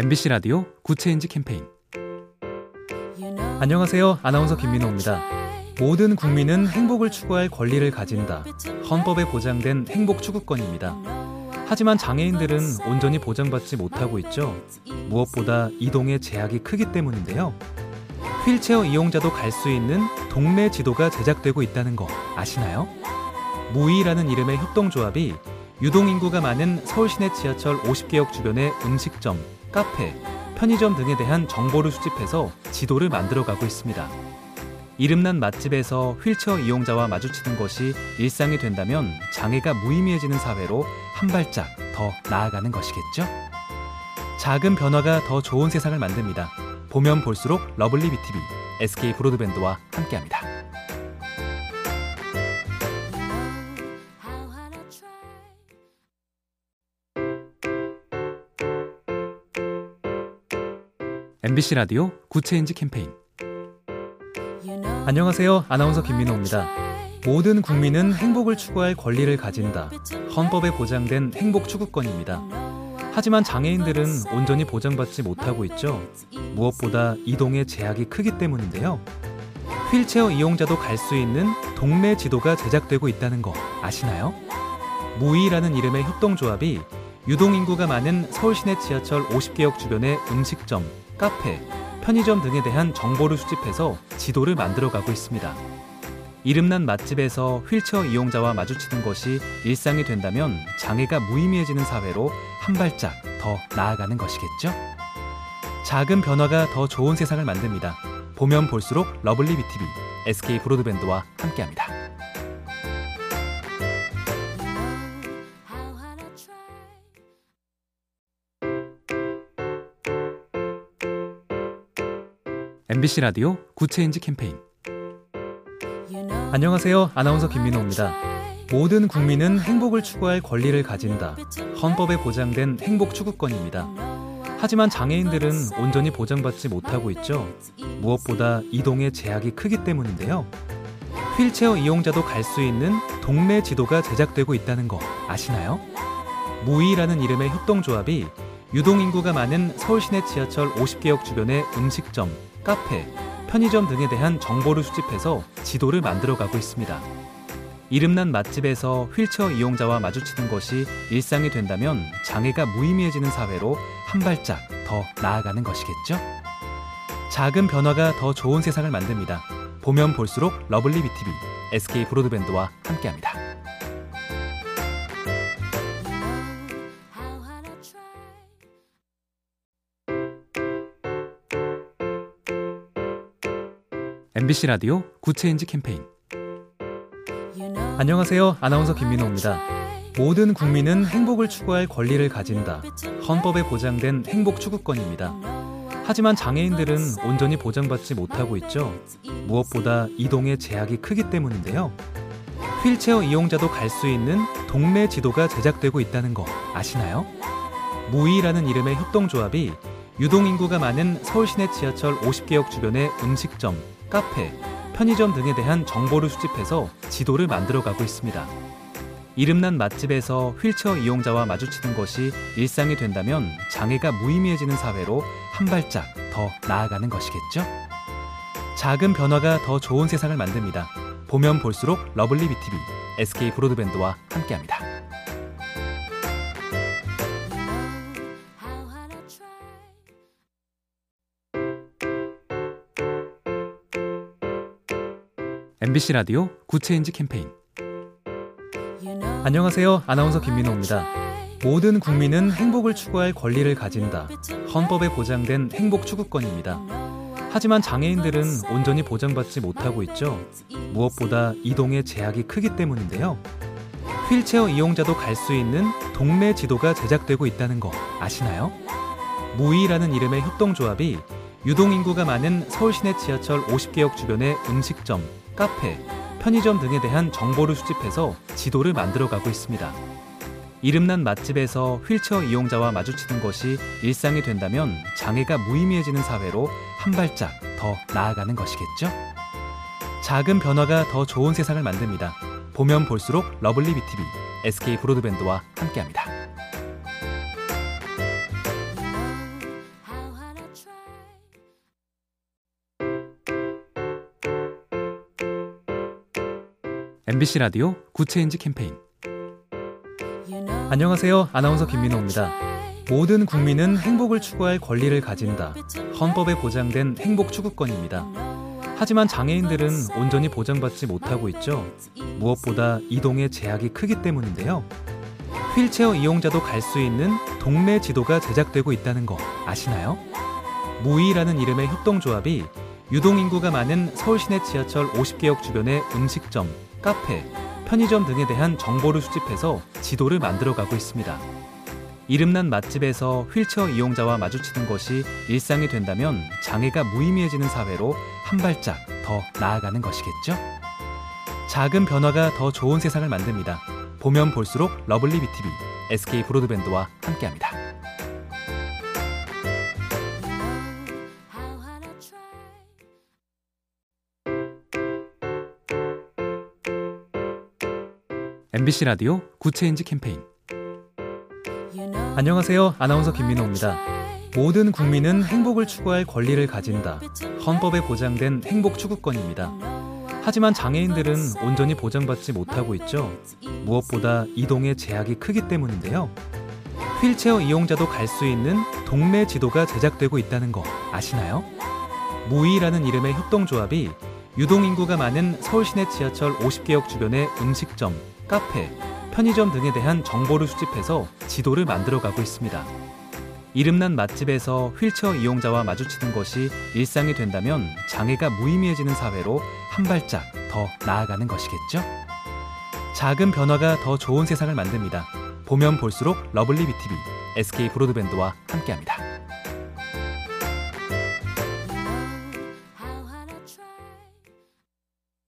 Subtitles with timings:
[0.00, 1.64] MBC 라디오 Good Change 캠페인
[3.58, 4.20] 안녕하세요.
[4.22, 5.20] 아나운서 김민호입니다.
[5.80, 8.44] 모든 국민은 행복을 추구할 권리를 가진다.
[8.88, 10.94] 헌법에 보장된 행복 추구권입니다.
[11.66, 14.54] 하지만 장애인들은 온전히 보장받지 못하고 있죠.
[15.08, 17.52] 무엇보다 이동의 제약이 크기 때문인데요.
[18.46, 22.06] 휠체어 이용자도 갈 수 있는 동네 지도가 제작되고 있다는 거
[22.36, 22.86] 아시나요?
[23.72, 25.34] 무의라는 이름의 협동조합이
[25.82, 29.36] 유동인구가 많은 서울 시내 지하철 50개역 주변의 음식점,
[29.72, 30.14] 카페,
[30.56, 34.08] 편의점 등에 대한 정보를 수집해서 지도를 만들어가고 있습니다.
[34.98, 42.70] 이름난 맛집에서 휠체어 이용자와 마주치는 것이 일상이 된다면 장애가 무의미해지는 사회로 한 발짝 더 나아가는
[42.70, 43.24] 것이겠죠?
[44.40, 46.50] 작은 변화가 더 좋은 세상을 만듭니다.
[46.90, 48.40] 보면 볼수록 lovely BTV,
[48.80, 50.40] SK 브로드밴드와 함께합니다.
[61.48, 63.10] MBC 라디오 Good Change 캠페인
[65.06, 65.64] 안녕하세요.
[65.70, 66.68] 아나운서 김민호입니다.
[67.24, 69.90] 모든 국민은 행복을 추구할 권리를 가진다.
[70.36, 72.42] 헌법에 보장된 행복 추구권입니다.
[73.14, 76.06] 하지만 장애인들은 온전히 보장받지 못하고 있죠.
[76.54, 79.00] 무엇보다 이동의 제약이 크기 때문인데요.
[79.90, 81.46] 휠체어 이용자도 갈 수 있는
[81.76, 84.34] 동네 지도가 제작되고 있다는 거 아시나요?
[85.18, 86.80] 무의라는 이름의 협동조합이
[87.26, 90.84] 유동인구가 많은 서울 시내 지하철 50개역 주변의 음식점,
[91.18, 91.60] 카페,
[92.02, 95.54] 편의점 등에 대한 정보를 수집해서 지도를 만들어가고 있습니다.
[96.44, 102.30] 이름난 맛집에서 휠체어 이용자와 마주치는 것이 일상이 된다면 장애가 무의미해지는 사회로
[102.62, 104.72] 한 발짝 더 나아가는 것이겠죠?
[105.84, 107.96] 작은 변화가 더 좋은 세상을 만듭니다.
[108.36, 109.86] 보면 볼수록 lovely BTV,
[110.26, 111.87] SK 브로드밴드와 함께합니다.
[122.90, 124.56] MBC 라디오 Good Change 캠페인
[126.52, 127.10] 안녕하세요.
[127.14, 128.14] 아나운서 김민호입니다.
[128.72, 131.36] 모든 국민은 행복을 추구할 권리를 가진다.
[131.82, 133.86] 헌법에 보장된 행복 추구권입니다.
[134.58, 137.46] 하지만 장애인들은 온전히 보장받지 못하고 있죠.
[138.00, 140.46] 무엇보다 이동의 제약이 크기 때문인데요.
[141.36, 144.98] 휠체어 이용자도 갈 수 있는 동네 지도가 제작되고 있다는 거
[145.28, 145.78] 아시나요?
[146.64, 148.26] 무의라는 이름의 협동조합이
[148.72, 152.30] 유동인구가 많은 서울 시내 지하철 50개역 주변의 음식점,
[152.68, 153.06] 카페,
[153.48, 157.00] 편의점 등에 대한 정보를 수집해서 지도를 만들어가고 있습니다.
[157.88, 165.62] 이름난 맛집에서 휠체어 이용자와 마주치는 것이 일상이 된다면 장애가 무의미해지는 사회로 한 발짝 더 나아가는
[165.62, 166.18] 것이겠죠?
[167.32, 169.40] 작은 변화가 더 좋은 세상을 만듭니다.
[169.80, 171.32] 보면 볼수록 lovely BTV,
[171.72, 173.47] SK 브로드밴드와 함께합니다.
[184.40, 186.00] MBC 라디오 Good Change 캠페인
[187.98, 188.58] 안녕하세요.
[188.60, 189.58] 아나운서 김민호입니다.
[190.16, 192.84] 모든 국민은 행복을 추구할 권리를 가진다.
[193.26, 195.34] 헌법에 보장된 행복 추구권입니다.
[196.04, 198.96] 하지만 장애인들은 온전히 보장받지 못하고 있죠.
[199.48, 201.90] 무엇보다 이동의 제약이 크기 때문인데요.
[202.84, 204.38] 휠체어 이용자도 갈 수 있는
[204.68, 207.26] 동네 지도가 제작되고 있다는 거 아시나요?
[208.12, 209.72] 무의라는 이름의 협동조합이
[210.20, 213.76] 유동인구가 많은 서울 시내 지하철 50개역 주변의 음식점,
[214.10, 214.52] 카페,
[214.94, 218.46] 편의점 등에 대한 정보를 수집해서 지도를 만들어가고 있습니다.
[219.36, 227.08] 이름난 맛집에서 휠체어 이용자와 마주치는 것이 일상이 된다면 장애가 무의미해지는 사회로 한 발짝 더 나아가는
[227.08, 227.64] 것이겠죠?
[228.76, 230.88] 작은 변화가 더 좋은 세상을 만듭니다.
[231.28, 232.78] 보면 볼수록 lovely BTV,
[233.18, 234.87] SK 브로드밴드와 함께합니다.
[245.80, 247.48] MBC 라디오 Good Change 캠페인
[249.44, 250.02] 안녕하세요.
[250.06, 251.06] 아나운서 김민호입니다.
[251.62, 254.28] 모든 국민은 행복을 추구할 권리를 가진다.
[254.74, 256.80] 헌법에 보장된 행복 추구권입니다.
[257.50, 260.38] 하지만 장애인들은 온전히 보장받지 못하고 있죠.
[260.92, 263.38] 무엇보다 이동의 제약이 크기 때문인데요.
[264.28, 268.72] 휠체어 이용자도 갈 수 있는 동네 지도가 제작되고 있다는 거 아시나요?
[269.56, 271.18] 무의라는 이름의 협동조합이
[271.64, 275.22] 유동인구가 많은 서울 시내 지하철 50개역 주변의 음식점,
[275.58, 275.98] 카페,
[276.38, 279.92] 편의점 등에 대한 정보를 수집해서 지도를 만들어가고 있습니다.
[280.82, 286.68] 이름난 맛집에서 휠체어 이용자와 마주치는 것이 일상이 된다면 장애가 무의미해지는 사회로
[287.00, 289.10] 한 발짝 더 나아가는 것이겠죠?
[290.22, 292.36] 작은 변화가 더 좋은 세상을 만듭니다.
[292.74, 294.24] 보면 볼수록 lovely BTV,
[294.64, 296.37] SK 브로드밴드와 함께합니다.
[307.30, 308.94] MBC 라디오 Good Change 캠페인
[310.88, 311.50] 안녕하세요.
[311.52, 312.50] 아나운서 김민호입니다.
[313.10, 315.74] 모든 국민은 행복을 추구할 권리를 가진다.
[316.18, 318.24] 헌법에 보장된 행복 추구권입니다.
[318.96, 321.86] 하지만 장애인들은 온전히 보장받지 못하고 있죠.
[322.38, 324.82] 무엇보다 이동의 제약이 크기 때문인데요.
[325.76, 327.30] 휠체어 이용자도 갈 수 있는
[327.60, 329.36] 동네 지도가 제작되고 있다는 거
[329.66, 330.16] 아시나요?
[331.02, 332.64] 무의라는 이름의 협동조합이
[333.12, 336.66] 유동인구가 많은 서울 시내 지하철 50개역 주변의 음식점,
[337.02, 337.44] 카페,
[337.86, 341.38] 편의점 등에 대한 정보를 수집해서 지도를 만들어가고 있습니다.
[342.28, 348.14] 이름난 맛집에서 휠체어 이용자와 마주치는 것이 일상이 된다면 장애가 무의미해지는 사회로
[348.44, 350.54] 한 발짝 더 나아가는 것이겠죠?
[351.70, 353.80] 작은 변화가 더 좋은 세상을 만듭니다.
[354.20, 355.70] 보면 볼수록 러블리 BTV,
[356.10, 357.70] SK 브로드밴드와 함께합니다.
[368.72, 370.42] MBC 라디오 Good Change 캠페인
[372.36, 372.96] 안녕하세요.
[372.98, 373.96] 아나운서 김민호입니다.
[374.54, 377.20] 모든 국민은 행복을 추구할 권리를 가진다.
[377.64, 379.72] 헌법에 보장된 행복 추구권입니다.
[380.42, 383.32] 하지만 장애인들은 온전히 보장받지 못하고 있죠.
[383.84, 386.30] 무엇보다 이동의 제약이 크기 때문인데요.
[387.22, 388.76] 휠체어 이용자도 갈 수 있는
[389.06, 391.64] 동네 지도가 제작되고 있다는 거 아시나요?
[392.50, 394.10] 무의라는 이름의 협동조합이
[394.56, 398.14] 유동인구가 많은 서울 시내 지하철 50개역 주변의 음식점,
[398.48, 398.90] 카페,
[399.32, 402.84] 편의점 등에 대한 정보를 수집해서 지도를 만들어가고 있습니다.
[403.74, 409.60] 이름난 맛집에서 휠체어 이용자와 마주치는 것이 일상이 된다면 장애가 무의미해지는 사회로
[409.90, 412.02] 한 발짝 더 나아가는 것이겠죠?
[413.14, 415.26] 작은 변화가 더 좋은 세상을 만듭니다.
[415.66, 417.16] 보면 볼수록 러블리 BTV,
[417.56, 419.17] SK 브로드밴드와 함께합니다.